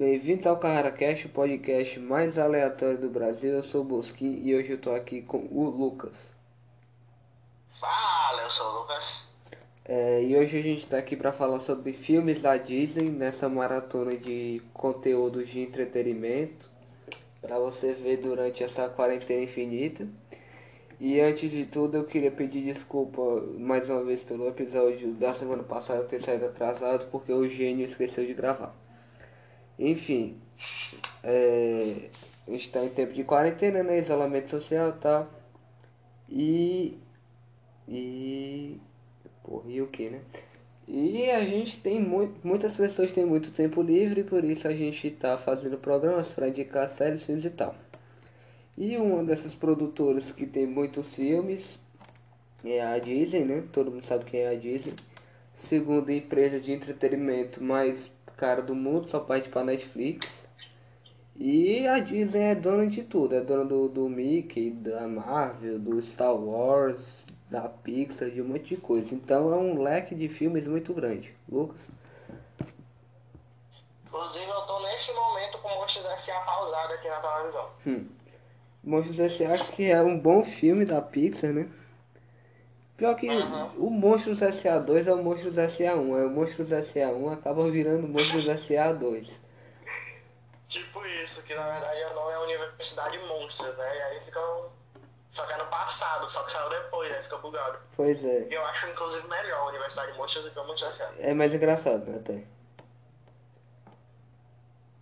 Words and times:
Bem-vindos 0.00 0.46
ao 0.46 0.56
CarraraCast, 0.56 1.26
o 1.26 1.28
podcast 1.28 2.00
mais 2.00 2.38
aleatório 2.38 2.96
do 2.96 3.10
Brasil. 3.10 3.52
Eu 3.52 3.62
sou 3.62 3.82
o 3.82 3.84
Bosquim 3.84 4.40
e 4.42 4.56
hoje 4.56 4.70
eu 4.70 4.80
tô 4.80 4.92
aqui 4.92 5.20
com 5.20 5.46
o 5.50 5.68
Lucas. 5.68 6.16
Fala, 7.68 8.40
eu 8.44 8.50
sou 8.50 8.66
o 8.66 8.78
Lucas. 8.80 9.34
É, 9.84 10.22
e 10.22 10.34
hoje 10.34 10.56
a 10.56 10.62
gente 10.62 10.86
tá 10.86 10.96
aqui 10.96 11.14
para 11.14 11.34
falar 11.34 11.60
sobre 11.60 11.92
filmes 11.92 12.40
da 12.40 12.56
Disney 12.56 13.10
nessa 13.10 13.46
maratona 13.46 14.16
de 14.16 14.62
conteúdos 14.72 15.50
de 15.50 15.60
entretenimento 15.60 16.70
para 17.42 17.58
você 17.58 17.92
ver 17.92 18.22
durante 18.22 18.64
essa 18.64 18.88
quarentena 18.88 19.42
infinita. 19.42 20.08
E 20.98 21.20
antes 21.20 21.50
de 21.50 21.66
tudo, 21.66 21.98
eu 21.98 22.04
queria 22.04 22.30
pedir 22.30 22.64
desculpa 22.64 23.20
mais 23.58 23.84
uma 23.90 24.02
vez 24.02 24.22
pelo 24.22 24.48
episódio 24.48 25.12
da 25.12 25.34
semana 25.34 25.62
passada 25.62 26.04
ter 26.04 26.22
saído 26.22 26.46
atrasado 26.46 27.10
porque 27.10 27.30
o 27.30 27.46
gênio 27.46 27.84
esqueceu 27.84 28.24
de 28.24 28.32
gravar. 28.32 28.74
Enfim, 29.80 30.36
é, 31.24 31.78
a 32.46 32.50
gente 32.50 32.66
está 32.66 32.84
em 32.84 32.90
tempo 32.90 33.14
de 33.14 33.24
quarentena, 33.24 33.82
né? 33.82 33.98
Isolamento 33.98 34.50
social 34.50 34.90
e 34.90 35.00
tal. 35.00 35.30
E. 36.28 36.98
E. 37.88 38.76
Porra, 39.42 39.64
e 39.70 39.80
o 39.80 39.86
que, 39.86 40.10
né? 40.10 40.20
E 40.86 41.30
a 41.30 41.42
gente 41.46 41.80
tem 41.80 41.98
muito. 41.98 42.46
Muitas 42.46 42.76
pessoas 42.76 43.10
têm 43.12 43.24
muito 43.24 43.52
tempo 43.52 43.80
livre, 43.80 44.22
por 44.22 44.44
isso 44.44 44.68
a 44.68 44.72
gente 44.74 45.06
está 45.06 45.38
fazendo 45.38 45.78
programas 45.78 46.28
para 46.28 46.48
indicar 46.48 46.86
séries, 46.90 47.22
filmes 47.22 47.46
e 47.46 47.50
tal. 47.50 47.74
E 48.76 48.98
uma 48.98 49.24
dessas 49.24 49.54
produtoras 49.54 50.30
que 50.30 50.46
tem 50.46 50.66
muitos 50.66 51.14
filmes 51.14 51.78
é 52.62 52.82
a 52.82 52.98
Disney, 52.98 53.46
né? 53.46 53.64
Todo 53.72 53.90
mundo 53.90 54.04
sabe 54.04 54.26
quem 54.26 54.40
é 54.40 54.48
a 54.48 54.54
Disney. 54.54 54.94
Segunda 55.56 56.12
empresa 56.12 56.60
de 56.60 56.70
entretenimento 56.72 57.62
mais 57.62 58.10
cara 58.40 58.62
do 58.62 58.74
mundo, 58.74 59.10
só 59.10 59.20
parte 59.20 59.50
para 59.50 59.62
Netflix. 59.62 60.48
E 61.36 61.86
a 61.86 61.98
Disney 61.98 62.42
é 62.42 62.54
dona 62.54 62.86
de 62.86 63.02
tudo, 63.02 63.34
é 63.34 63.40
dona 63.40 63.64
do, 63.66 63.88
do 63.88 64.08
Mickey, 64.08 64.70
da 64.70 65.06
Marvel, 65.06 65.78
do 65.78 66.00
Star 66.02 66.34
Wars, 66.34 67.26
da 67.50 67.68
Pixar, 67.68 68.30
de 68.30 68.40
um 68.40 68.48
monte 68.48 68.74
de 68.74 68.76
coisa. 68.78 69.14
Então 69.14 69.52
é 69.52 69.56
um 69.56 69.82
leque 69.82 70.14
de 70.14 70.28
filmes 70.28 70.66
muito 70.66 70.94
grande. 70.94 71.34
Lucas? 71.48 71.80
Inclusive, 74.06 74.50
eu 74.50 74.60
tô 74.62 74.80
nesse 74.80 75.14
momento 75.14 75.58
com 75.58 75.68
Monstros 75.68 76.06
S.A. 76.06 76.40
pausado 76.40 76.94
aqui 76.94 77.08
na 77.08 77.20
televisão. 77.20 77.70
Hum. 77.86 78.06
Monstros 78.82 79.20
S.A. 79.20 79.56
que 79.72 79.90
é 79.90 80.00
um 80.02 80.18
bom 80.18 80.42
filme 80.42 80.84
da 80.84 81.00
Pixar, 81.00 81.52
né? 81.52 81.68
Pior 83.00 83.14
que 83.14 83.26
Uhum. 83.30 83.86
o 83.86 83.90
Monstros 83.90 84.42
S.A.2 84.42 85.06
é 85.06 85.12
o 85.14 85.22
Monstros 85.22 85.56
S.A.1, 85.56 86.18
é 86.20 86.26
o 86.26 86.28
Monstros 86.28 86.70
S.A.1 86.70 87.32
acaba 87.32 87.62
virando 87.70 88.06
Monstros 88.06 88.46
S.A.2. 88.46 89.26
Tipo 90.68 91.06
isso, 91.06 91.46
que 91.46 91.54
na 91.54 91.62
verdade 91.62 91.98
o 92.12 92.14
nome 92.14 92.32
é 92.34 92.38
Universidade 92.40 93.18
Monstros, 93.20 93.74
né? 93.78 93.96
E 93.96 94.02
aí 94.02 94.20
fica. 94.20 94.38
Só 95.30 95.46
que 95.46 95.52
é 95.54 95.56
no 95.56 95.64
passado, 95.68 96.28
só 96.30 96.42
que 96.44 96.52
saiu 96.52 96.68
depois, 96.68 97.10
aí 97.10 97.22
fica 97.22 97.38
bugado. 97.38 97.78
Pois 97.96 98.22
é, 98.22 98.48
E 98.50 98.52
eu 98.54 98.62
acho 98.66 98.86
inclusive 98.90 99.26
melhor 99.28 99.60
a 99.60 99.66
Universidade 99.68 100.12
Monstros 100.18 100.44
do 100.44 100.50
que 100.50 100.58
o 100.58 100.64
Monstros 100.66 101.00
S.A. 101.00 101.10
é 101.20 101.32
mais 101.32 101.54
engraçado 101.54 102.04
né, 102.04 102.18
até. 102.18 102.44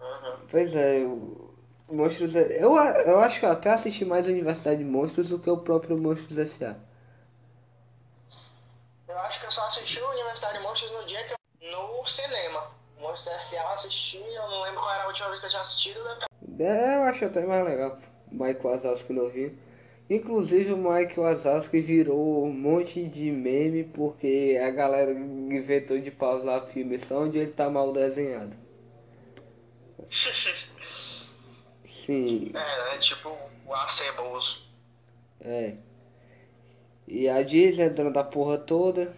Uhum. 0.00 0.36
Pois 0.48 0.72
é, 0.76 0.98
o 1.00 1.48
Monstros 1.88 2.36
S- 2.36 2.52
eu, 2.62 2.76
eu 2.76 3.18
acho 3.18 3.40
que 3.40 3.44
eu 3.46 3.50
até 3.50 3.70
assisti 3.70 4.04
mais 4.04 4.24
a 4.24 4.30
Universidade 4.30 4.78
de 4.78 4.84
Monstros 4.84 5.28
do 5.30 5.40
que 5.40 5.50
o 5.50 5.56
próprio 5.58 5.98
Monstros 5.98 6.38
S.A. 6.38 6.76
Eu 9.08 9.18
acho 9.20 9.40
que 9.40 9.46
eu 9.46 9.50
só 9.50 9.66
assisti 9.66 10.00
o 10.02 10.10
Universidade 10.10 10.58
Monstros 10.60 10.90
no 10.92 11.04
dia 11.06 11.24
que 11.24 11.32
eu. 11.32 11.38
no 11.72 12.06
cinema. 12.06 12.70
O 12.98 13.00
Monstros 13.00 13.34
S.A. 13.36 13.62
eu 13.62 13.68
assisti, 13.70 14.18
eu 14.18 14.42
não 14.50 14.62
lembro 14.62 14.80
qual 14.80 14.92
tinha 15.48 15.60
assistido, 15.60 16.02
deve 16.04 16.20
ter 16.56 16.64
É, 16.64 16.96
eu 16.96 17.02
acho 17.02 17.24
até 17.24 17.44
mais 17.46 17.64
legal. 17.64 17.98
Mike 18.30 18.64
Wazowski 18.64 19.12
novinho. 19.12 19.58
Inclusive 20.10 20.72
o 20.72 20.76
Mike 20.76 21.20
Wazowski 21.20 21.80
virou 21.80 22.44
um 22.44 22.52
monte 22.52 23.06
de 23.06 23.30
meme 23.30 23.84
porque 23.84 24.58
a 24.62 24.70
galera 24.70 25.12
inventou 25.12 25.98
de 26.00 26.10
pausar 26.10 26.66
filme 26.66 26.98
só 26.98 27.24
onde 27.24 27.38
ele 27.38 27.52
tá 27.52 27.68
mal 27.68 27.92
desenhado. 27.92 28.56
Sim, 31.84 32.52
É, 32.56 32.92
né? 32.92 32.98
Tipo 32.98 33.36
o 33.66 33.74
aceboso. 33.74 34.66
é. 35.40 35.74
E 37.06 37.26
a 37.28 37.42
Disney 37.42 37.84
é 37.84 37.90
dona 37.90 38.10
da 38.10 38.22
porra 38.22 38.58
toda. 38.58 39.14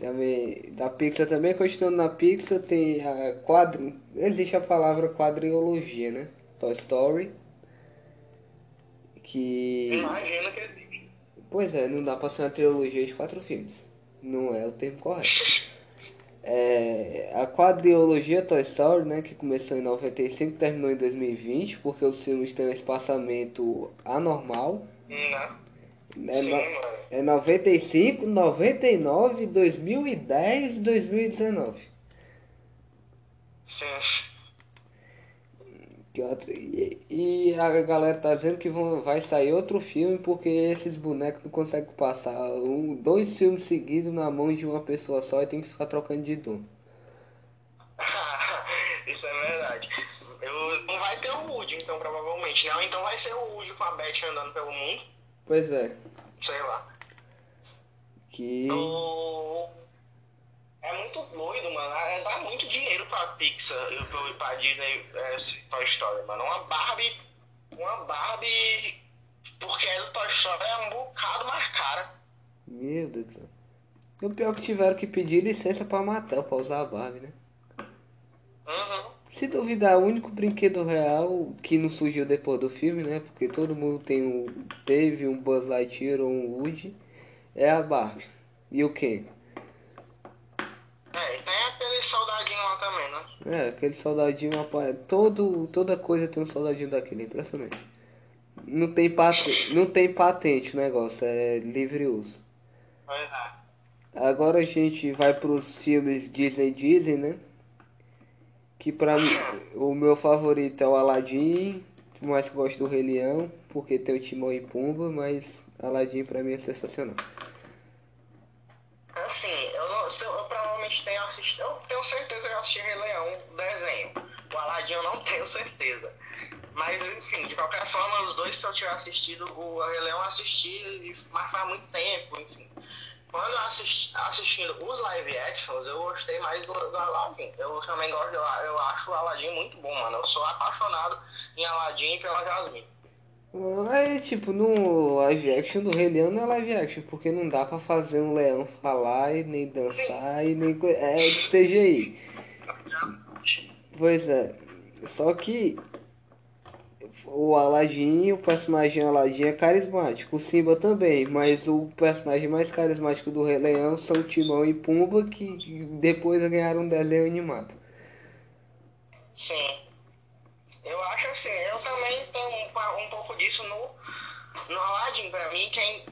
Também, 0.00 0.72
da 0.72 0.88
Pixar 0.88 1.26
também, 1.28 1.52
continuando 1.52 1.98
na 1.98 2.08
Pixar, 2.08 2.58
tem 2.60 3.06
a 3.06 3.34
quadro. 3.34 3.92
Existe 4.16 4.56
a 4.56 4.60
palavra 4.60 5.10
quadriologia, 5.10 6.10
né? 6.10 6.28
Toy 6.58 6.72
Story. 6.72 7.30
Que. 9.22 9.90
Imagina 9.92 10.50
que 10.52 10.60
ele. 10.60 11.10
Pois 11.50 11.74
é, 11.74 11.86
não 11.86 12.02
dá 12.02 12.16
pra 12.16 12.30
ser 12.30 12.42
uma 12.42 12.50
trilogia 12.50 13.04
de 13.04 13.12
quatro 13.12 13.42
filmes. 13.42 13.86
Não 14.22 14.54
é 14.54 14.66
o 14.66 14.72
termo 14.72 14.98
correto. 14.98 15.28
É, 16.42 17.32
a 17.34 17.46
quadriologia 17.46 18.40
Toy 18.40 18.62
Story, 18.62 19.06
né, 19.06 19.20
que 19.20 19.34
começou 19.34 19.76
em 19.76 19.82
95 19.82 20.54
e 20.54 20.56
terminou 20.56 20.90
em 20.90 20.96
2020, 20.96 21.78
porque 21.80 22.02
os 22.02 22.22
filmes 22.22 22.54
têm 22.54 22.66
um 22.66 22.72
espaçamento 22.72 23.90
anormal. 24.06 24.86
Não. 25.06 25.69
É, 26.28 26.32
Sim, 26.32 26.50
no- 26.50 26.56
mano. 26.80 26.96
é 27.10 27.22
95, 27.22 28.26
99, 28.26 29.46
2010 29.46 30.76
e 30.76 30.80
2019. 30.80 31.80
Sim. 33.66 33.86
Que 36.12 36.22
outra- 36.22 36.52
e, 36.52 36.98
e 37.08 37.54
a 37.54 37.82
galera 37.82 38.18
tá 38.18 38.34
dizendo 38.34 38.58
que 38.58 38.68
vão, 38.68 39.00
vai 39.02 39.20
sair 39.20 39.52
outro 39.52 39.80
filme 39.80 40.18
porque 40.18 40.48
esses 40.48 40.96
bonecos 40.96 41.44
não 41.44 41.50
conseguem 41.52 41.92
passar 41.94 42.36
um, 42.50 42.96
dois 42.96 43.36
filmes 43.38 43.62
seguidos 43.64 44.12
na 44.12 44.28
mão 44.28 44.52
de 44.52 44.66
uma 44.66 44.80
pessoa 44.80 45.22
só 45.22 45.40
e 45.42 45.46
tem 45.46 45.62
que 45.62 45.68
ficar 45.68 45.86
trocando 45.86 46.22
de 46.24 46.34
dono. 46.34 46.68
Isso 49.06 49.26
é 49.26 49.46
verdade. 49.50 49.88
Eu, 50.42 50.82
não 50.86 50.98
vai 50.98 51.18
ter 51.20 51.30
o 51.30 51.46
Woody, 51.52 51.76
então, 51.76 51.98
provavelmente. 51.98 52.66
Não, 52.68 52.82
então 52.82 53.02
vai 53.02 53.16
ser 53.16 53.32
o 53.34 53.54
Woody 53.54 53.72
com 53.74 53.84
a 53.84 53.92
Beth 53.92 54.24
andando 54.30 54.52
pelo 54.52 54.72
mundo. 54.72 55.02
Pois 55.50 55.72
é, 55.72 55.96
Sei 56.40 56.62
lá. 56.62 56.94
que. 58.30 58.68
É 60.80 60.96
muito 60.96 61.20
doido, 61.34 61.74
mano. 61.74 61.92
É, 61.92 62.22
dá 62.22 62.38
muito 62.38 62.68
dinheiro 62.68 63.04
pra 63.06 63.26
Pixar 63.32 63.92
e 63.92 64.04
pra, 64.34 64.54
Disney 64.54 65.04
é, 65.12 65.36
Toy 65.68 65.82
Story, 65.82 66.24
mano. 66.24 66.44
Uma 66.44 66.60
Barbie. 66.68 67.20
Uma 67.72 67.96
Barbie. 68.04 69.02
Porque 69.58 69.88
é 69.88 70.00
do 70.04 70.12
Toy 70.12 70.28
Story 70.28 70.62
é 70.62 70.76
um 70.86 70.90
bocado 70.90 71.44
mais 71.44 71.66
cara. 71.76 72.14
Meu 72.68 73.08
Deus 73.08 73.26
do 73.26 73.32
céu. 73.32 73.48
E 74.22 74.26
o 74.26 74.30
pior 74.30 74.52
é 74.52 74.54
que 74.54 74.62
tiveram 74.62 74.96
que 74.96 75.08
pedir 75.08 75.42
licença 75.42 75.84
pra 75.84 76.00
matar, 76.00 76.44
pra 76.44 76.58
usar 76.58 76.82
a 76.82 76.84
Barbie, 76.84 77.22
né? 77.22 77.32
Uhum. 78.68 79.09
Se 79.40 79.48
duvidar, 79.48 79.96
o 79.98 80.04
único 80.04 80.28
brinquedo 80.28 80.84
real 80.84 81.54
que 81.62 81.78
não 81.78 81.88
surgiu 81.88 82.26
depois 82.26 82.60
do 82.60 82.68
filme, 82.68 83.02
né? 83.02 83.20
Porque 83.20 83.48
todo 83.48 83.74
mundo 83.74 83.98
tem 83.98 84.22
um, 84.22 84.44
teve 84.84 85.26
um 85.26 85.34
Buzz 85.34 85.66
Lightyear 85.66 86.20
ou 86.20 86.28
um 86.28 86.58
Woody, 86.58 86.94
é 87.56 87.70
a 87.70 87.80
Barbie. 87.80 88.26
E 88.70 88.84
o 88.84 88.92
Ken? 88.92 89.24
É, 91.14 91.38
e 91.38 91.42
tem 91.42 91.54
aquele 91.68 92.02
soldadinho 92.02 92.58
lá 92.58 92.76
também, 92.76 93.10
né? 93.12 93.24
É, 93.46 93.68
aquele 93.70 93.94
soldadinho, 93.94 94.60
apa- 94.60 94.92
todo, 95.08 95.66
toda 95.68 95.96
coisa 95.96 96.28
tem 96.28 96.42
um 96.42 96.46
soldadinho 96.46 96.90
daquele, 96.90 97.22
impressionante. 97.22 97.82
Não 98.66 98.92
tem, 98.92 99.08
patente, 99.08 99.74
não 99.74 99.86
tem 99.86 100.12
patente 100.12 100.76
o 100.76 100.78
negócio, 100.78 101.24
é 101.26 101.60
livre 101.60 102.06
uso. 102.06 102.38
Pois 103.06 103.20
é. 103.22 104.20
Agora 104.20 104.58
a 104.58 104.64
gente 104.64 105.12
vai 105.12 105.32
pros 105.32 105.76
filmes 105.76 106.30
Disney 106.30 106.72
Disney, 106.74 107.16
né? 107.16 107.38
Que 108.80 108.90
pra 108.90 109.18
mim, 109.18 109.28
o 109.74 109.94
meu 109.94 110.16
favorito 110.16 110.82
é 110.82 110.88
o 110.88 110.96
Aladdin, 110.96 111.84
mas 112.18 112.48
gosto 112.48 112.78
do 112.78 112.86
Rei 112.86 113.02
Leão, 113.02 113.52
porque 113.68 113.98
tem 113.98 114.16
o 114.16 114.20
Timão 114.20 114.50
e 114.50 114.62
Pumba, 114.62 115.10
mas 115.10 115.58
Aladdin 115.78 116.24
pra 116.24 116.42
mim 116.42 116.54
é 116.54 116.58
sensacional. 116.58 117.14
Assim, 119.14 119.52
eu, 119.74 119.86
não, 119.86 120.06
eu, 120.06 120.44
provavelmente 120.44 121.04
tenho 121.04 121.22
assistido. 121.24 121.60
Eu 121.60 121.72
tenho 121.88 122.02
certeza 122.02 122.48
que 122.48 122.54
eu 122.54 122.58
assisti 122.58 122.80
Rei 122.80 122.94
Leão, 122.94 123.38
desenho. 123.54 124.12
O 124.54 124.56
Aladdin 124.56 124.94
eu 124.94 125.02
não 125.02 125.22
tenho 125.24 125.46
certeza. 125.46 126.10
Mas, 126.72 127.06
enfim, 127.18 127.44
de 127.44 127.54
qualquer 127.54 127.86
forma, 127.86 128.22
os 128.22 128.34
dois, 128.34 128.56
se 128.56 128.66
eu 128.66 128.72
tiver 128.72 128.92
assistido, 128.92 129.44
o 129.44 129.86
Rei 129.86 130.00
Leão 130.00 130.22
assisti, 130.22 131.14
mas 131.30 131.50
faz 131.50 131.68
muito 131.68 131.86
tempo, 131.88 132.40
enfim. 132.40 132.66
Quando 133.30 133.52
eu 133.52 133.58
assisti, 133.60 134.16
assistindo 134.16 134.76
os 134.84 135.00
live 135.00 135.38
actions, 135.38 135.86
eu 135.86 136.02
gostei 136.02 136.38
mais 136.40 136.66
do, 136.66 136.72
do 136.72 136.96
Aladdin. 136.96 137.52
Eu 137.58 137.80
também 137.82 138.10
gosto, 138.10 138.34
eu, 138.34 138.40
eu 138.40 138.78
acho 138.78 139.10
o 139.10 139.14
Aladdin 139.14 139.50
muito 139.54 139.76
bom, 139.78 139.94
mano. 139.94 140.16
Eu 140.16 140.26
sou 140.26 140.44
apaixonado 140.46 141.18
em 141.56 141.64
Aladdin 141.64 142.14
e 142.14 142.18
pela 142.20 142.44
Jasmine. 142.44 142.86
Aí, 143.90 144.20
tipo, 144.20 144.52
no 144.52 145.16
live 145.16 145.58
action 145.58 145.82
do 145.82 145.90
Rei 145.90 146.08
Leão 146.08 146.30
não 146.30 146.44
é 146.44 146.46
live 146.46 146.74
action, 146.74 147.02
porque 147.08 147.32
não 147.32 147.48
dá 147.48 147.64
pra 147.64 147.80
fazer 147.80 148.20
um 148.20 148.32
leão 148.32 148.66
falar 148.80 149.34
e 149.34 149.42
nem 149.42 149.68
dançar 149.68 150.44
e 150.44 150.54
nem. 150.54 150.78
É 150.84 151.16
de 151.16 151.48
CGI. 151.48 152.18
Pois 153.98 154.28
é. 154.28 154.54
Só 155.06 155.34
que 155.34 155.76
o 157.24 157.56
Aladdin, 157.56 158.32
o 158.32 158.38
personagem 158.38 159.02
Aladdin 159.02 159.44
é 159.44 159.52
carismático, 159.52 160.36
o 160.36 160.40
Simba 160.40 160.76
também, 160.76 161.26
mas 161.26 161.68
o 161.68 161.90
personagem 161.96 162.48
mais 162.48 162.70
carismático 162.70 163.30
do 163.30 163.42
Rei 163.42 163.58
Leão 163.58 163.96
são 163.96 164.22
Timão 164.22 164.64
e 164.64 164.74
Pumba, 164.74 165.24
que 165.24 165.46
depois 166.00 166.42
ganharam 166.48 166.80
um 166.80 166.88
desenho 166.88 167.26
animado. 167.26 167.74
Sim. 169.36 169.80
Eu 170.84 171.02
acho 171.04 171.28
assim, 171.28 171.48
eu 171.48 171.78
também 171.78 172.26
tenho 172.32 172.48
um, 172.48 173.04
um 173.04 173.10
pouco 173.10 173.36
disso 173.36 173.62
no, 173.68 174.74
no 174.74 174.80
Aladdin, 174.80 175.30
pra 175.30 175.50
mim, 175.50 175.68
quem, 175.70 176.04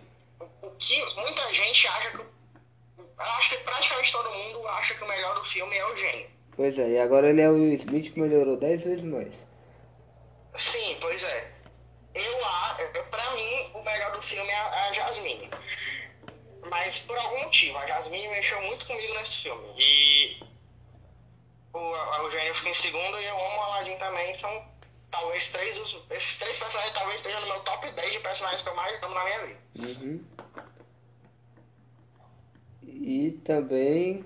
o 0.63 0.71
que 0.79 1.15
muita 1.17 1.53
gente 1.53 1.89
acha 1.89 2.11
que. 2.13 2.19
Eu 2.21 3.25
acho 3.25 3.51
que 3.51 3.65
praticamente 3.65 4.13
todo 4.13 4.31
mundo 4.31 4.69
acha 4.69 4.95
que 4.95 5.03
o 5.03 5.09
melhor 5.09 5.35
do 5.35 5.45
filme 5.45 5.77
é 5.77 5.85
o 5.87 5.97
gênio. 5.97 6.31
Pois 6.55 6.79
é, 6.79 6.91
e 6.91 6.99
agora 6.99 7.31
ele 7.31 7.41
é 7.41 7.49
o 7.49 7.55
Will 7.55 7.75
Smith 7.75 8.13
que 8.13 8.21
melhorou 8.21 8.57
10 8.57 8.83
vezes 8.83 9.05
mais. 9.05 9.48
Sim, 10.59 10.97
pois 11.01 11.23
é. 11.25 11.53
Eu, 12.15 13.05
pra 13.11 13.31
mim, 13.31 13.71
o 13.75 13.83
melhor 13.83 14.13
do 14.13 14.23
filme 14.23 14.51
é 14.51 14.57
a, 14.57 14.89
a 14.89 14.93
Jasmine. 14.93 15.51
Mas 16.69 16.99
por 17.01 17.17
algum 17.17 17.45
motivo, 17.45 17.79
a 17.79 17.87
Jasmine 17.87 18.29
mexeu 18.29 18.61
muito 18.63 18.85
comigo 18.87 19.15
nesse 19.15 19.43
filme. 19.43 19.75
E 19.79 20.43
o, 21.73 21.79
o 21.79 22.31
fica 22.55 22.69
em 22.69 22.75
segundo 22.75 23.21
e 23.21 23.25
eu 23.25 23.37
amo 23.37 23.57
o 23.57 23.61
Aladdin 23.63 23.97
também. 23.99 24.35
São 24.35 24.69
talvez 25.11 25.49
três 25.51 25.77
dos. 25.79 26.03
Esses 26.11 26.39
três 26.39 26.59
personagens 26.59 26.95
talvez 26.95 27.17
estejam 27.17 27.41
no 27.43 27.47
meu 27.47 27.61
top 27.61 27.91
10 27.91 28.13
de 28.13 28.21
personagens 28.21 28.63
que 28.63 28.69
eu 28.69 28.75
mais 28.75 29.03
amo 29.03 29.15
na 29.15 29.25
minha 29.25 29.47
vida. 29.47 29.61
Uhum. 29.77 30.25
E 32.83 33.31
também. 33.45 34.25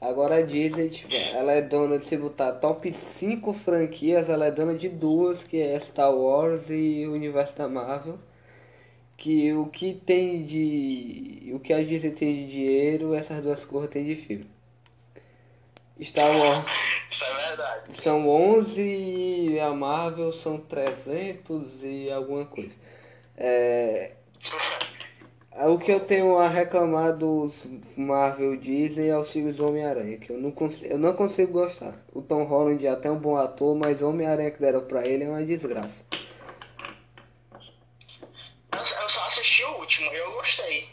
Agora 0.00 0.36
a 0.36 0.42
Disney, 0.42 0.90
tipo, 0.90 1.14
ela 1.34 1.52
é 1.52 1.62
dona 1.62 1.98
de 1.98 2.04
se 2.04 2.16
botar 2.16 2.52
top 2.52 2.92
5 2.92 3.52
franquias, 3.54 4.28
ela 4.28 4.46
é 4.46 4.50
dona 4.50 4.74
de 4.74 4.88
duas, 4.88 5.42
que 5.42 5.60
é 5.60 5.78
Star 5.80 6.14
Wars 6.14 6.68
e 6.68 7.06
o 7.06 7.14
universo 7.14 7.56
da 7.56 7.66
Marvel. 7.68 8.18
Que 9.16 9.54
o 9.54 9.66
que 9.66 9.94
tem 9.94 10.44
de. 10.44 11.50
O 11.54 11.58
que 11.58 11.72
a 11.72 11.82
Disney 11.82 12.10
tem 12.10 12.44
de 12.44 12.50
dinheiro, 12.50 13.14
essas 13.14 13.42
duas 13.42 13.64
cores 13.64 13.88
tem 13.88 14.04
de 14.04 14.14
filme. 14.14 14.46
Star 16.02 16.30
Wars 16.38 16.66
Isso 17.10 17.24
é 17.24 17.48
verdade. 17.48 17.96
são 18.02 18.28
11 18.28 18.82
e 18.82 19.58
a 19.58 19.72
Marvel 19.72 20.30
são 20.32 20.58
300 20.58 21.82
e 21.82 22.10
alguma 22.10 22.44
coisa. 22.44 22.74
É, 23.34 24.12
o 25.64 25.78
que 25.78 25.90
eu 25.90 26.00
tenho 26.00 26.38
a 26.38 26.48
reclamar 26.48 27.16
dos 27.16 27.66
Marvel 27.96 28.56
Disney 28.56 29.08
é 29.08 29.16
os 29.16 29.30
filmes 29.30 29.56
do 29.56 29.64
Homem-Aranha, 29.68 30.18
que 30.18 30.30
eu 30.30 30.38
não, 30.38 30.54
eu 30.82 30.98
não 30.98 31.14
consigo 31.14 31.52
gostar. 31.52 31.94
O 32.12 32.20
Tom 32.20 32.44
Holland 32.44 32.86
é 32.86 32.90
até 32.90 33.10
um 33.10 33.18
bom 33.18 33.36
ator, 33.36 33.74
mas 33.74 34.02
o 34.02 34.08
Homem-Aranha 34.08 34.50
que 34.50 34.60
deram 34.60 34.82
pra 34.82 35.06
ele 35.06 35.24
é 35.24 35.28
uma 35.28 35.42
desgraça. 35.42 36.04
Eu, 38.72 38.78
eu 38.78 39.08
só 39.08 39.26
assisti 39.26 39.64
o 39.64 39.78
último 39.78 40.12
e 40.12 40.16
eu 40.16 40.32
gostei 40.32 40.88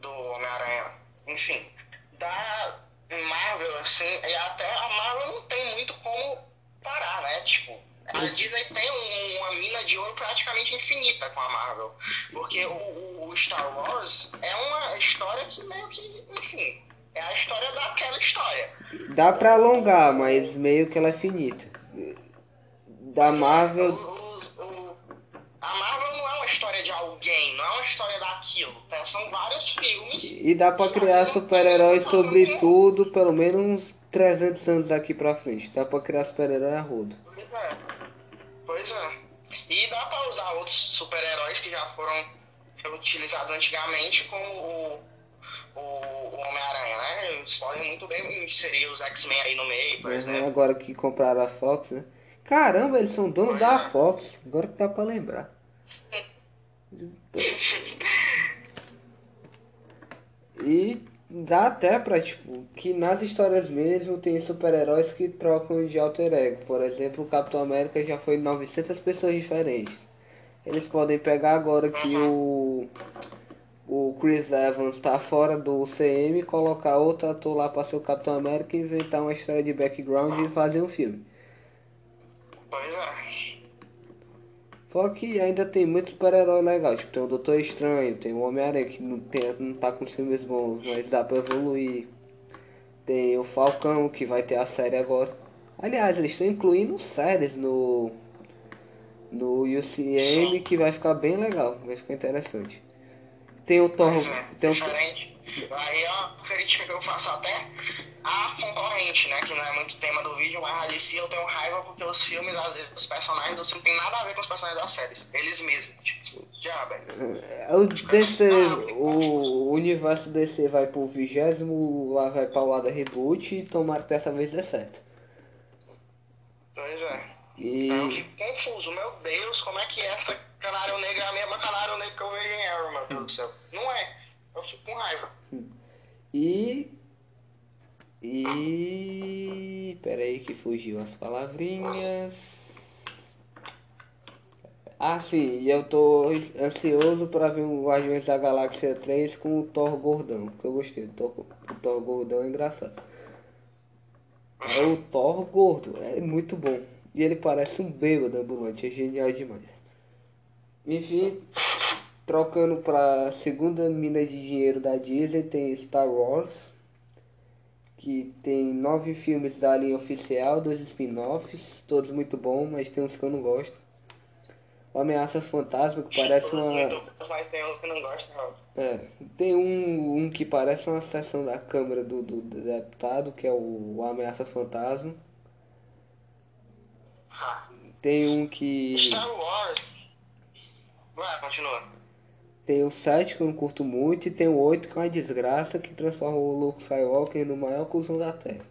do 0.00 0.10
Homem-Aranha. 0.10 0.92
Enfim, 1.28 1.64
da 2.18 2.80
Marvel, 3.28 3.78
assim, 3.78 4.04
e 4.04 4.34
até 4.34 4.74
a 4.74 4.88
Marvel 4.88 5.32
não 5.34 5.42
tem 5.42 5.74
muito 5.74 5.94
como 5.94 6.38
parar, 6.82 7.22
né? 7.22 7.40
Tipo, 7.40 7.78
a 8.14 8.24
Disney 8.26 8.64
tem 8.64 8.90
um- 8.90 9.38
uma 9.40 9.52
mina 9.54 9.84
de 9.84 9.96
ouro 9.98 10.12
praticamente 10.14 10.74
infinita 10.74 11.28
com 11.30 11.40
a 11.40 11.48
Marvel. 11.48 11.92
Porque 12.32 12.64
o, 12.66 13.28
o- 13.28 13.36
Star 13.36 13.76
Wars 13.78 14.32
é 14.42 14.54
uma 14.56 14.96
história 14.96 15.44
que 15.46 15.62
meio 15.64 15.88
que, 15.88 16.24
enfim, 16.36 16.82
é 17.14 17.20
a 17.22 17.32
história 17.32 17.70
daquela 17.72 18.18
história. 18.18 18.70
Dá 19.10 19.32
pra 19.32 19.54
alongar, 19.54 20.12
mas 20.12 20.54
meio 20.54 20.88
que 20.90 20.98
ela 20.98 21.08
é 21.08 21.12
finita. 21.12 21.70
Da 23.14 23.32
Marvel, 23.32 23.92
O- 23.92 24.62
o- 24.62 24.96
a 25.60 25.74
Marvel 25.74 26.16
não 26.16 26.28
é 26.28 26.34
uma 26.36 26.46
história 26.46 26.82
de 26.82 26.90
alguém, 26.92 27.56
não 27.56 27.64
é 27.64 27.70
uma 27.70 27.82
história 27.82 28.18
daquilo. 28.18 28.72
tá? 28.88 29.04
São 29.06 29.30
vários 29.30 29.70
filmes. 29.70 30.32
e 30.32 30.54
dá 30.54 30.72
pra 30.72 30.88
criar 30.88 31.24
super-heróis 31.26 32.04
sobre 32.04 32.56
tudo, 32.58 33.06
pelo 33.12 33.32
menos 33.32 33.60
uns 33.62 33.94
300 34.10 34.66
anos 34.68 34.88
daqui 34.88 35.14
pra 35.14 35.34
frente. 35.36 35.70
Dá 35.70 35.84
pra 35.84 36.00
criar 36.00 36.24
super-herói 36.24 36.74
a 36.74 36.80
rodo. 36.80 37.14
Pois 38.80 38.92
é. 38.92 38.96
É. 38.96 39.30
E 39.68 39.86
dá 39.90 40.06
pra 40.06 40.28
usar 40.28 40.52
outros 40.52 40.76
super-heróis 40.76 41.60
que 41.60 41.70
já 41.70 41.84
foram 41.86 42.24
utilizados 42.94 43.54
antigamente, 43.54 44.24
como 44.24 44.44
o, 44.44 45.00
o, 45.74 46.36
Homem-Aranha, 46.36 46.96
né? 46.96 47.32
Eles 47.32 47.58
podem 47.58 47.86
muito 47.88 48.06
bem 48.06 48.44
inserir 48.44 48.86
os 48.86 49.00
X-Men 49.00 49.40
aí 49.42 49.54
no 49.56 49.64
meio, 49.66 50.00
por 50.02 50.10
Uhum, 50.10 50.16
exemplo. 50.16 50.46
agora 50.46 50.74
que 50.74 50.94
compraram 50.94 51.42
a 51.42 51.48
Fox, 51.48 51.90
né? 51.90 52.04
Caramba, 52.44 52.98
eles 52.98 53.10
são 53.12 53.30
donos 53.30 53.58
Pois 53.58 53.60
da 53.60 53.74
é. 53.74 53.88
Fox. 53.90 54.38
Agora 54.46 54.66
que 54.66 54.78
dá 54.78 54.88
pra 54.88 55.04
lembrar. 55.04 55.50
E 60.62 61.02
dá 61.30 61.68
até 61.68 61.98
pra, 61.98 62.20
tipo, 62.20 62.64
que 62.74 62.92
nas 62.92 63.22
histórias 63.22 63.68
mesmo 63.68 64.18
tem 64.18 64.40
super-heróis 64.40 65.12
que 65.12 65.28
trocam 65.28 65.86
de 65.86 65.98
alter 65.98 66.32
ego. 66.32 66.64
Por 66.66 66.82
exemplo, 66.82 67.24
o 67.24 67.28
Capitão 67.28 67.62
América 67.62 68.04
já 68.04 68.18
foi 68.18 68.36
900 68.36 68.98
pessoas 68.98 69.34
diferentes. 69.34 69.94
Eles 70.66 70.86
podem 70.86 71.18
pegar 71.18 71.54
agora 71.54 71.88
que 71.88 72.16
o, 72.16 72.88
o 73.88 74.16
Chris 74.20 74.50
Evans 74.50 75.00
tá 75.00 75.18
fora 75.18 75.56
do 75.56 75.84
CM, 75.86 76.42
colocar 76.42 76.96
outro 76.96 77.30
ator 77.30 77.56
lá 77.56 77.68
pra 77.68 77.84
ser 77.84 77.96
o 77.96 78.00
Capitão 78.00 78.34
América, 78.34 78.76
inventar 78.76 79.22
uma 79.22 79.32
história 79.32 79.62
de 79.62 79.72
background 79.72 80.38
e 80.44 80.48
fazer 80.50 80.82
um 80.82 80.88
filme. 80.88 81.24
Pois 82.68 82.94
é. 82.94 83.29
Fora 84.90 85.10
que 85.10 85.40
ainda 85.40 85.64
tem 85.64 85.86
muito 85.86 86.10
super-herói 86.10 86.62
legal, 86.62 86.96
tipo, 86.96 87.12
tem 87.12 87.22
o 87.22 87.28
Doutor 87.28 87.60
Estranho, 87.60 88.16
tem 88.16 88.32
o 88.32 88.40
Homem-Aranha 88.40 88.86
que 88.86 89.00
não, 89.00 89.20
tem, 89.20 89.54
não 89.60 89.74
tá 89.74 89.92
com 89.92 90.04
filmes 90.04 90.42
bons, 90.42 90.82
mas 90.84 91.08
dá 91.08 91.22
pra 91.22 91.36
evoluir. 91.38 92.08
Tem 93.06 93.38
o 93.38 93.44
Falcão 93.44 94.08
que 94.08 94.26
vai 94.26 94.42
ter 94.42 94.56
a 94.56 94.66
série 94.66 94.96
agora. 94.96 95.32
Aliás, 95.78 96.18
eles 96.18 96.32
estão 96.32 96.46
incluindo 96.46 96.98
séries 96.98 97.56
no 97.56 98.10
no 99.30 99.62
UCM 99.62 100.60
que 100.60 100.76
vai 100.76 100.90
ficar 100.90 101.14
bem 101.14 101.36
legal, 101.36 101.78
vai 101.86 101.96
ficar 101.96 102.14
interessante. 102.14 102.82
Tem 103.64 103.80
o 103.80 103.88
Thor, 103.88 104.10
Pois 104.10 104.28
é. 104.28 104.44
tem 104.58 104.70
o. 104.70 104.74
Aí 105.70 106.04
uma 106.04 106.36
crítica 106.42 106.84
que 106.84 106.90
eu 106.90 107.00
faço 107.00 107.30
até 107.30 107.66
a 108.22 108.56
concorrente, 108.60 109.28
né? 109.28 109.40
Que 109.40 109.54
não 109.54 109.64
é 109.64 109.72
muito 109.74 109.96
tema 109.96 110.22
do 110.22 110.34
vídeo, 110.34 110.60
mas 110.60 110.84
a 110.84 110.86
DC 110.88 111.18
eu 111.18 111.28
tenho 111.28 111.44
raiva 111.46 111.82
porque 111.82 112.04
os 112.04 112.22
filmes, 112.22 112.54
às 112.56 112.76
vezes, 112.76 112.90
os 112.94 113.06
personagens 113.06 113.56
do 113.56 113.64
filme 113.64 113.82
tem 113.82 113.96
nada 113.96 114.18
a 114.18 114.24
ver 114.24 114.34
com 114.34 114.40
os 114.40 114.46
personagens 114.46 114.80
das 114.80 114.90
séries. 114.90 115.30
Eles 115.32 115.60
mesmos. 115.62 115.96
Tipo, 116.02 116.46
já, 116.60 116.84
velho. 116.84 117.04
É, 117.50 117.74
o 117.74 117.86
DC, 117.86 118.50
o 118.92 119.70
universo 119.70 120.28
DC 120.30 120.68
vai 120.68 120.86
pro 120.86 121.06
vigésimo, 121.06 122.12
lá 122.12 122.28
vai 122.30 122.46
pra 122.46 122.62
lado 122.62 122.88
reboot 122.88 123.54
e 123.54 123.66
tomara 123.66 124.02
que 124.02 124.08
dessa 124.08 124.30
vez 124.32 124.50
dê 124.50 124.62
certo. 124.62 125.00
Pois 126.74 127.02
é. 127.02 127.40
E 127.56 127.90
Aí 127.90 127.98
eu 127.98 128.10
fico 128.10 128.36
confuso, 128.36 128.90
meu 128.92 129.12
Deus, 129.22 129.60
como 129.60 129.78
é 129.78 129.86
que 129.86 130.00
essa 130.00 130.34
canário 130.58 130.96
negra 130.98 131.24
é 131.24 131.28
a 131.28 131.32
mesma 131.32 131.58
canário 131.58 131.98
negra 131.98 132.14
que 132.14 132.22
eu 132.22 132.30
vejo 132.30 132.48
em 132.48 132.66
Arrow, 132.68 132.92
meu 132.92 133.06
Deus 133.06 133.22
do 133.24 133.30
céu. 133.30 133.52
Não 133.72 133.92
é. 133.92 134.16
Eu 134.54 134.62
fico 134.62 134.82
com 134.84 134.94
raiva. 134.94 135.30
E. 136.32 136.99
E. 138.22 139.98
Peraí 140.02 140.40
que 140.40 140.54
fugiu 140.54 141.00
as 141.00 141.14
palavrinhas. 141.14 142.60
Ah, 144.98 145.18
sim, 145.18 145.64
eu 145.64 145.82
tô 145.84 146.26
ansioso 146.60 147.26
pra 147.28 147.48
ver 147.48 147.62
o 147.62 147.84
Guardiões 147.84 148.26
da 148.26 148.36
Galáxia 148.36 148.94
3 148.94 149.34
com 149.36 149.60
o 149.60 149.62
Thor 149.64 149.96
Gordão, 149.96 150.48
que 150.48 150.64
eu 150.64 150.72
gostei. 150.72 151.04
O 151.04 151.08
Thor, 151.08 151.32
o 151.38 151.74
Thor 151.76 152.00
Gordão 152.02 152.42
é 152.42 152.48
engraçado. 152.48 153.02
É 154.76 154.84
o 154.84 154.98
Thor 154.98 155.44
gordo, 155.46 155.96
é 156.02 156.20
muito 156.20 156.54
bom. 156.54 156.80
E 157.14 157.22
ele 157.22 157.34
parece 157.34 157.80
um 157.80 157.90
bêbado 157.90 158.38
ambulante, 158.38 158.86
é 158.86 158.90
genial 158.90 159.32
demais. 159.32 159.62
Enfim, 160.86 161.40
trocando 162.26 162.76
pra 162.76 163.32
segunda 163.32 163.88
mina 163.88 164.24
de 164.24 164.40
dinheiro 164.40 164.80
da 164.80 164.96
Disney, 164.96 165.42
tem 165.42 165.74
Star 165.76 166.06
Wars, 166.06 166.72
que 168.00 168.34
tem 168.42 168.64
nove 168.72 169.14
filmes 169.14 169.58
da 169.58 169.76
linha 169.76 169.94
oficial, 169.94 170.58
dois 170.58 170.80
spin-offs, 170.80 171.84
todos 171.86 172.10
muito 172.10 172.34
bons, 172.34 172.70
mas 172.70 172.88
tem 172.88 173.04
uns 173.04 173.14
que 173.14 173.22
eu 173.22 173.28
não 173.28 173.42
gosto. 173.42 173.76
O 174.94 175.00
Ameaça 175.00 175.42
Fantasma, 175.42 176.02
que 176.04 176.16
parece 176.16 176.54
uma. 176.54 176.70
Muito 176.72 176.98
bons, 176.98 177.28
mas 177.28 177.46
tem 177.48 177.62
uns 177.70 177.78
que 177.78 177.86
não 177.86 178.00
gostam, 178.00 178.36
não. 178.38 178.82
É, 178.82 179.06
tem 179.36 179.54
um, 179.54 180.16
um 180.16 180.30
que 180.30 180.46
parece 180.46 180.88
uma 180.88 181.02
sessão 181.02 181.44
da 181.44 181.58
Câmara 181.58 182.02
do, 182.02 182.22
do, 182.22 182.40
do 182.40 182.62
Deputado, 182.62 183.32
que 183.32 183.46
é 183.46 183.52
o, 183.52 183.96
o 183.98 184.02
Ameaça 184.02 184.46
Fantasma. 184.46 185.14
Ah. 187.30 187.68
Tem 188.00 188.30
um 188.30 188.48
que. 188.48 188.96
Star 188.96 189.30
Wars. 189.30 190.08
Vai, 191.14 191.38
continua. 191.42 191.99
Tem 192.70 192.84
o 192.84 192.90
7 192.90 193.34
que 193.34 193.40
eu 193.40 193.48
não 193.48 193.52
curto 193.52 193.82
muito, 193.82 194.28
e 194.28 194.30
tem 194.30 194.46
o 194.46 194.56
8 194.56 194.88
que 194.88 194.96
é 194.96 195.02
uma 195.02 195.10
desgraça 195.10 195.76
que 195.76 195.92
transforma 195.92 196.36
o 196.36 196.56
Luke 196.56 196.80
Skywalker 196.80 197.44
no 197.44 197.56
maior 197.56 197.84
cuzão 197.86 198.16
da 198.16 198.32
Terra. 198.32 198.64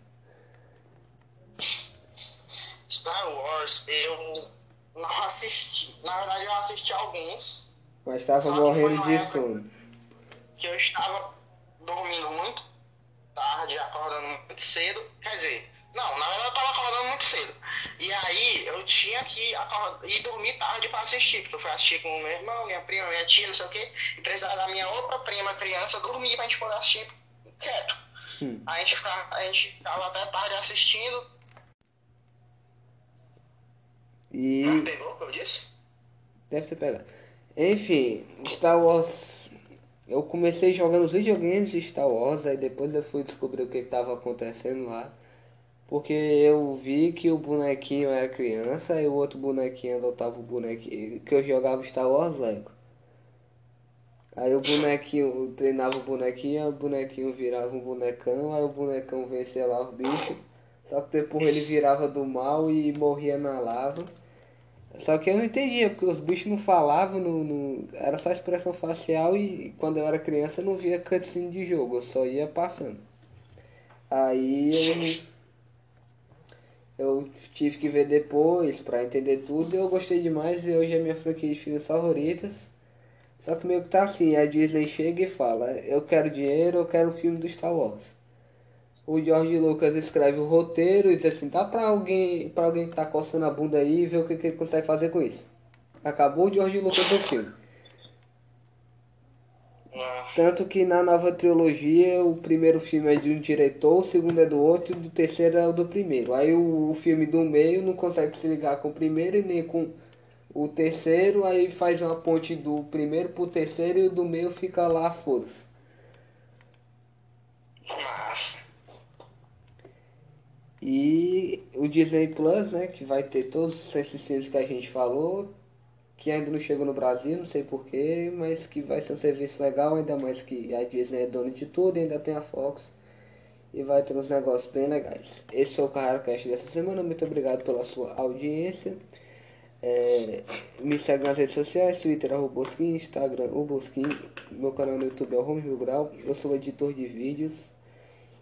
Star 2.89 3.29
Wars, 3.29 3.85
eu 3.89 4.47
não 4.95 5.23
assisti. 5.25 6.01
Na 6.05 6.17
verdade, 6.17 6.45
eu 6.45 6.53
assisti 6.53 6.93
alguns. 6.93 7.73
Mas 8.05 8.21
estava 8.21 8.51
morrendo 8.51 9.03
de 9.03 9.17
sono. 9.29 9.71
Que 10.55 10.67
eu 10.67 10.75
estava 10.75 11.33
dormindo 11.81 12.29
muito 12.31 12.63
tarde, 13.35 13.77
acordando 13.79 14.27
muito 14.47 14.61
cedo. 14.61 15.01
Quer 15.19 15.35
dizer, 15.35 15.71
não, 15.99 16.19
na 16.19 16.27
verdade 16.27 16.45
eu 16.45 16.49
estava 16.49 16.69
acordando 16.69 17.03
muito 17.09 17.23
cedo. 17.23 17.55
E 17.99 18.13
aí 18.13 18.67
eu 18.67 18.83
tinha 18.83 19.23
que 19.23 19.55
acordar, 19.55 20.09
ir 20.09 20.21
dormir 20.21 20.53
tarde 20.53 20.89
para 20.89 21.01
assistir, 21.01 21.41
porque 21.41 21.55
eu 21.55 21.59
fui 21.59 21.71
assistir 21.71 22.01
com 22.01 22.09
o 22.09 22.21
meu 22.21 22.31
irmão, 22.31 22.65
minha 22.65 22.81
prima, 22.81 23.07
minha 23.07 23.25
tia, 23.25 23.47
não 23.47 23.53
sei 23.53 23.65
o 23.65 23.69
quê. 23.69 23.91
E 24.17 24.21
precisava 24.21 24.55
da 24.55 24.67
minha 24.67 24.87
outra 24.89 25.19
prima, 25.19 25.53
criança, 25.55 25.99
dormir 25.99 26.35
pra 26.35 26.45
gente 26.45 26.59
poder 26.59 26.75
assistir 26.75 27.07
quieto. 27.59 27.97
Hum. 28.41 28.63
A, 28.65 28.79
gente 28.79 28.95
ficava, 28.95 29.35
a 29.35 29.43
gente 29.43 29.71
ficava 29.77 30.07
até 30.07 30.25
tarde 30.27 30.55
assistindo 30.55 31.39
e... 34.31 34.63
Não 34.65 34.83
pegou 34.83 35.11
o 35.11 35.15
que 35.17 35.23
eu 35.23 35.31
disse? 35.31 35.67
Deve 36.49 36.67
ter 36.67 36.75
pegado. 36.75 37.05
Enfim, 37.57 38.25
Star 38.47 38.79
Wars. 38.79 39.49
Eu 40.07 40.23
comecei 40.23 40.73
jogando 40.73 41.05
os 41.05 41.11
videogames 41.11 41.71
de 41.71 41.81
Star 41.81 42.07
Wars, 42.07 42.45
aí 42.45 42.57
depois 42.57 42.93
eu 42.95 43.03
fui 43.03 43.23
descobrir 43.23 43.63
o 43.63 43.69
que 43.69 43.77
estava 43.77 44.13
acontecendo 44.13 44.85
lá. 44.85 45.11
Porque 45.89 46.13
eu 46.13 46.75
vi 46.75 47.11
que 47.13 47.31
o 47.31 47.37
bonequinho 47.37 48.09
era 48.09 48.29
criança 48.29 49.01
e 49.01 49.07
o 49.07 49.13
outro 49.13 49.39
bonequinho 49.39 49.97
adotava 49.97 50.39
o 50.39 50.43
bonequinho. 50.43 51.19
Que 51.21 51.33
eu 51.33 51.43
jogava 51.43 51.83
Star 51.83 52.07
Wars 52.07 52.37
Lego. 52.37 52.69
Aí 54.35 54.53
o 54.55 54.61
bonequinho 54.61 55.51
treinava 55.57 55.97
o 55.97 56.03
bonequinho, 56.03 56.69
o 56.69 56.71
bonequinho 56.71 57.33
virava 57.33 57.75
um 57.75 57.79
bonecão, 57.79 58.53
aí 58.53 58.63
o 58.63 58.69
bonecão 58.69 59.25
vencia 59.25 59.65
lá 59.65 59.81
os 59.81 59.95
bichos. 59.95 60.37
Só 60.87 61.01
que 61.01 61.17
depois 61.17 61.47
ele 61.47 61.61
virava 61.61 62.07
do 62.07 62.23
mal 62.23 62.69
e 62.69 62.95
morria 62.95 63.39
na 63.39 63.59
lava. 63.59 64.05
Só 64.99 65.17
que 65.17 65.31
eu 65.31 65.37
não 65.37 65.43
entendia, 65.43 65.89
porque 65.89 66.05
os 66.05 66.19
bichos 66.19 66.47
não 66.47 66.57
falavam, 66.57 67.19
no, 67.19 67.43
no, 67.43 67.89
era 67.93 68.19
só 68.19 68.31
expressão 68.31 68.73
facial 68.73 69.35
e 69.35 69.73
quando 69.79 69.97
eu 69.97 70.05
era 70.05 70.19
criança 70.19 70.61
eu 70.61 70.65
não 70.65 70.75
via 70.75 70.99
cutscene 70.99 71.49
de 71.49 71.65
jogo, 71.65 71.97
eu 71.97 72.01
só 72.03 72.25
ia 72.25 72.47
passando. 72.47 72.97
Aí 74.09 74.69
eu, 74.69 75.23
eu 76.99 77.27
tive 77.53 77.77
que 77.77 77.89
ver 77.89 78.05
depois 78.07 78.79
pra 78.79 79.03
entender 79.03 79.37
tudo 79.47 79.75
eu 79.75 79.89
gostei 79.89 80.21
demais 80.21 80.65
e 80.67 80.71
hoje 80.71 80.93
é 80.93 80.99
minha 80.99 81.15
franquia 81.15 81.49
de 81.49 81.59
filmes 81.59 81.87
favoritas. 81.87 82.69
Só 83.39 83.55
que 83.55 83.65
meio 83.65 83.83
que 83.83 83.89
tá 83.89 84.03
assim, 84.03 84.35
a 84.35 84.45
Disney 84.45 84.87
chega 84.87 85.23
e 85.23 85.29
fala, 85.29 85.71
eu 85.71 86.01
quero 86.03 86.29
dinheiro, 86.29 86.77
eu 86.79 86.85
quero 86.85 87.09
o 87.09 87.13
filme 87.13 87.37
do 87.37 87.49
Star 87.49 87.73
Wars 87.73 88.19
o 89.09 89.19
George 89.19 89.57
Lucas 89.57 89.95
escreve 89.95 90.39
o 90.39 90.45
roteiro 90.45 91.11
e 91.11 91.15
diz 91.15 91.25
assim, 91.33 91.49
dá 91.49 91.65
pra 91.65 91.87
alguém, 91.87 92.47
pra 92.49 92.65
alguém 92.65 92.87
que 92.87 92.95
tá 92.95 93.03
coçando 93.03 93.43
a 93.43 93.49
bunda 93.49 93.79
aí 93.79 94.03
e 94.03 94.05
ver 94.05 94.17
o 94.17 94.27
que, 94.27 94.37
que 94.37 94.45
ele 94.45 94.55
consegue 94.55 94.85
fazer 94.85 95.09
com 95.09 95.19
isso. 95.19 95.43
Acabou 96.03 96.47
o 96.47 96.53
George 96.53 96.79
Lucas 96.79 97.09
do 97.09 97.17
filme. 97.17 97.51
Tanto 100.35 100.65
que 100.65 100.85
na 100.85 101.03
nova 101.03 101.31
trilogia 101.31 102.23
o 102.23 102.37
primeiro 102.37 102.79
filme 102.79 103.13
é 103.13 103.15
de 103.17 103.31
um 103.31 103.39
diretor, 103.39 103.99
o 103.99 104.05
segundo 104.05 104.39
é 104.39 104.45
do 104.45 104.59
outro 104.59 104.97
e 104.97 105.07
o 105.07 105.09
terceiro 105.09 105.57
é 105.57 105.67
o 105.67 105.73
do 105.73 105.85
primeiro. 105.85 106.33
Aí 106.33 106.53
o, 106.53 106.91
o 106.91 106.93
filme 106.95 107.25
do 107.25 107.41
meio 107.41 107.81
não 107.81 107.93
consegue 107.93 108.37
se 108.37 108.47
ligar 108.47 108.77
com 108.81 108.89
o 108.89 108.93
primeiro 108.93 109.37
e 109.37 109.41
nem 109.41 109.63
com 109.63 109.89
o 110.53 110.67
terceiro, 110.67 111.45
aí 111.45 111.69
faz 111.69 112.01
uma 112.01 112.15
ponte 112.15 112.55
do 112.55 112.83
primeiro 112.85 113.29
pro 113.29 113.47
terceiro 113.47 113.99
e 113.99 114.07
o 114.07 114.11
do 114.11 114.25
meio 114.25 114.51
fica 114.51 114.87
lá 114.87 115.11
foda-se. 115.11 115.67
E 120.81 121.61
o 121.75 121.87
Disney 121.87 122.27
Plus, 122.27 122.71
né, 122.71 122.87
que 122.87 123.03
vai 123.03 123.23
ter 123.23 123.43
todos 123.45 123.95
esses 123.95 124.23
filmes 124.25 124.47
que 124.47 124.57
a 124.57 124.65
gente 124.65 124.89
falou, 124.89 125.53
que 126.19 126.29
ainda 126.31 126.51
não 126.51 126.59
chegou 126.59 126.85
no 126.85 126.93
Brasil, 126.93 127.37
não 127.37 127.45
sei 127.45 127.63
porquê, 127.63 128.31
mas 128.35 128.67
que 128.67 128.81
vai 128.81 129.01
ser 129.01 129.13
um 129.13 129.17
serviço 129.17 129.63
legal, 129.63 129.95
ainda 129.95 130.17
mais 130.17 130.41
que 130.41 130.75
a 130.75 130.83
Disney 130.83 131.23
é 131.23 131.27
dona 131.27 131.49
de 131.49 131.65
tudo 131.65 131.97
e 131.97 132.01
ainda 132.01 132.19
tem 132.19 132.35
a 132.35 132.41
Fox. 132.41 132.91
E 133.73 133.83
vai 133.83 134.03
ter 134.03 134.17
uns 134.17 134.29
negócios 134.29 134.71
bem 134.71 134.87
legais. 134.87 135.43
Esse 135.53 135.75
foi 135.75 135.85
o 135.85 135.89
CarraCast 135.89 136.49
dessa 136.49 136.69
semana, 136.69 137.01
muito 137.01 137.23
obrigado 137.23 137.63
pela 137.63 137.85
sua 137.85 138.13
audiência. 138.15 138.97
É, 139.81 140.43
me 140.81 140.97
segue 140.99 141.23
nas 141.23 141.37
redes 141.37 141.55
sociais, 141.55 142.01
Twitter, 142.01 142.33
arroba 142.33 142.63
Instagram, 142.79 143.45
o 143.53 143.63
Bosquim, 143.63 144.03
meu 144.51 144.73
canal 144.73 144.97
no 144.97 145.05
YouTube 145.05 145.35
é 145.35 145.39
o 145.39 145.77
Grau, 145.77 146.11
eu 146.25 146.35
sou 146.35 146.53
editor 146.53 146.93
de 146.93 147.05
vídeos. 147.05 147.71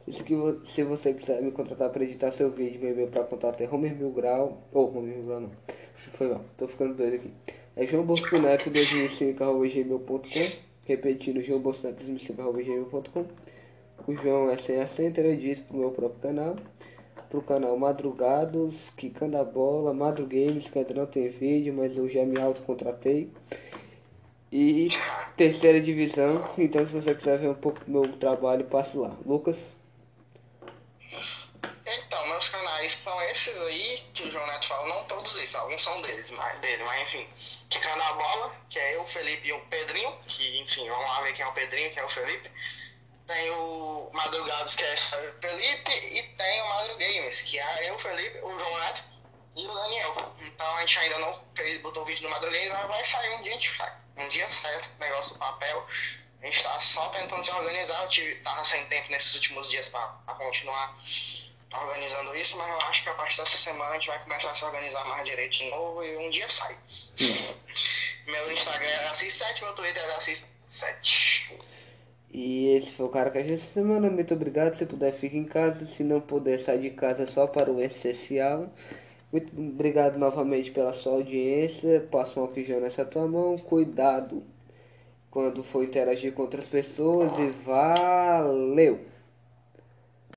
Que 0.05 0.33
se 0.65 0.83
você 0.83 1.13
quiser 1.13 1.41
me 1.43 1.51
contratar 1.51 1.89
para 1.91 2.03
editar 2.03 2.31
seu 2.31 2.49
vídeo, 2.49 2.79
meu 2.79 2.91
e-mail 2.91 3.09
para 3.09 3.25
contato 3.25 3.61
é 3.61 3.69
Homer 3.69 3.93
Mil 3.93 4.09
Grau. 4.11 4.57
Ou 4.71 4.85
oh, 4.85 4.97
Homer 4.97 5.15
Mil 5.15 5.25
Grau 5.25 5.41
não. 5.41 5.51
Foi 6.13 6.27
mal, 6.27 6.45
tô 6.57 6.65
ficando 6.65 6.95
doido 6.95 7.15
aqui. 7.15 7.31
É 7.79 7.85
João 7.85 8.03
Bosco 8.03 8.39
Neto 8.39 8.71
2005.gmail.com 8.71 10.27
Repetindo, 10.83 11.43
João 11.43 11.59
Bosco 11.59 11.85
Neto 11.85 12.03
2005.gmail.com 12.05 13.25
O 14.07 14.15
João 14.15 14.49
é 14.49 14.57
sem 14.57 14.79
acento, 14.79 15.19
ele 15.19 15.35
diz 15.35 15.59
pro 15.59 15.77
meu 15.77 15.91
próprio 15.91 16.19
canal. 16.19 16.55
Pro 17.29 17.43
canal 17.43 17.77
Madrugados, 17.77 18.89
Quicando 18.97 19.37
a 19.37 19.43
Bola, 19.43 19.93
Madrugames, 19.93 20.67
que 20.67 20.79
ainda 20.79 20.95
não 20.95 21.05
tem 21.05 21.29
vídeo, 21.29 21.71
mas 21.71 21.95
eu 21.95 22.09
já 22.09 22.25
me 22.25 22.39
autocontratei. 22.39 23.29
E 24.51 24.87
terceira 25.35 25.79
divisão, 25.79 26.49
então 26.57 26.83
se 26.83 26.99
você 26.99 27.13
quiser 27.13 27.37
ver 27.37 27.49
um 27.49 27.53
pouco 27.53 27.85
do 27.85 27.91
meu 27.91 28.11
trabalho, 28.13 28.65
passe 28.65 28.97
lá. 28.97 29.15
Lucas? 29.23 29.76
Canais 32.87 32.91
são 32.93 33.21
esses 33.23 33.57
aí, 33.57 34.03
que 34.13 34.23
o 34.23 34.31
João 34.31 34.45
Neto 34.47 34.67
fala, 34.67 34.87
não 34.87 35.03
todos 35.05 35.35
esses, 35.35 35.55
alguns 35.55 35.81
são 35.81 36.01
deles, 36.01 36.31
mas, 36.31 36.59
dele, 36.59 36.83
mas 36.83 37.01
enfim. 37.01 37.27
Que 37.69 37.79
canal 37.79 38.15
Bola, 38.15 38.55
que 38.69 38.79
é 38.79 38.95
eu, 38.95 39.01
o 39.01 39.07
Felipe 39.07 39.47
e 39.47 39.53
o 39.53 39.59
Pedrinho, 39.65 40.17
que 40.27 40.59
enfim, 40.61 40.87
vamos 40.87 41.05
lá 41.05 41.21
ver 41.21 41.33
quem 41.33 41.43
é 41.43 41.47
o 41.47 41.53
Pedrinho, 41.53 41.91
quem 41.91 42.01
é 42.01 42.05
o 42.05 42.09
Felipe. 42.09 42.51
Tem 43.25 43.49
o 43.51 44.09
Madrugados, 44.13 44.75
que 44.75 44.83
é 44.83 44.93
o 44.93 45.41
Felipe, 45.41 45.91
e 45.91 46.23
tem 46.23 46.61
o 46.61 46.69
Madrugames, 46.69 47.41
que 47.41 47.59
é 47.59 47.89
eu, 47.89 47.95
o 47.95 47.99
Felipe, 47.99 48.39
o 48.39 48.57
João 48.57 48.79
Neto 48.79 49.03
e 49.55 49.67
o 49.67 49.73
Daniel. 49.73 50.35
Então 50.39 50.75
a 50.75 50.79
gente 50.81 50.99
ainda 50.99 51.19
não 51.19 51.43
fez, 51.53 51.81
botou 51.81 52.03
o 52.03 52.05
vídeo 52.05 52.23
no 52.23 52.29
Madrugames, 52.29 52.71
mas 52.71 52.87
vai 52.87 53.03
sair 53.03 53.35
um 53.35 53.41
dia, 53.43 53.51
a 53.51 53.59
gente, 53.59 53.77
um 54.15 54.29
dia 54.29 54.49
sai 54.49 54.77
esse 54.77 54.97
negócio 54.97 55.33
do 55.33 55.39
papel. 55.39 55.85
A 56.41 56.45
gente 56.45 56.63
tá 56.63 56.79
só 56.79 57.09
tentando 57.09 57.43
se 57.43 57.51
organizar, 57.51 58.03
eu 58.03 58.09
tive, 58.09 58.35
tava 58.35 58.63
sem 58.63 58.85
tempo 58.85 59.11
nesses 59.11 59.33
últimos 59.35 59.69
dias 59.69 59.89
para 59.89 60.35
continuar 60.37 60.95
organizando 61.73 62.35
isso, 62.35 62.57
mas 62.57 62.69
eu 62.69 62.87
acho 62.87 63.03
que 63.03 63.09
a 63.09 63.13
partir 63.13 63.37
dessa 63.37 63.57
semana 63.57 63.91
a 63.91 63.93
gente 63.95 64.07
vai 64.07 64.19
começar 64.19 64.51
a 64.51 64.53
se 64.53 64.65
organizar 64.65 65.05
mais 65.05 65.27
direito 65.27 65.57
de 65.57 65.69
novo 65.69 66.03
e 66.03 66.17
um 66.17 66.29
dia 66.29 66.47
sai. 66.49 66.75
meu 68.25 68.51
Instagram 68.51 68.87
é 68.87 69.11
Assis7, 69.11 69.61
meu 69.61 69.73
Twitter 69.73 70.03
é 70.03 70.17
Assis7. 70.17 71.59
E 72.29 72.75
esse 72.75 72.91
foi 72.91 73.05
o 73.05 73.09
cara 73.09 73.31
que 73.31 73.37
a 73.37 73.43
gente 73.43 73.61
semana. 73.61 74.09
Muito 74.09 74.33
obrigado. 74.33 74.75
Se 74.75 74.85
puder, 74.85 75.13
fique 75.13 75.37
em 75.37 75.45
casa. 75.45 75.85
Se 75.85 76.03
não 76.03 76.19
puder, 76.19 76.59
sair 76.59 76.81
de 76.81 76.89
casa 76.91 77.25
só 77.25 77.47
para 77.47 77.71
o 77.71 77.81
essencial. 77.81 78.69
Muito 79.31 79.57
obrigado 79.57 80.17
novamente 80.17 80.71
pela 80.71 80.93
sua 80.93 81.13
audiência. 81.13 82.07
Passa 82.11 82.39
um 82.39 82.43
álcool 82.43 82.81
nessa 82.81 83.05
tua 83.05 83.27
mão. 83.27 83.57
Cuidado 83.57 84.43
quando 85.31 85.63
for 85.63 85.83
interagir 85.83 86.33
com 86.33 86.43
outras 86.43 86.67
pessoas. 86.67 87.31
E 87.39 87.49
valeu! 87.65 89.16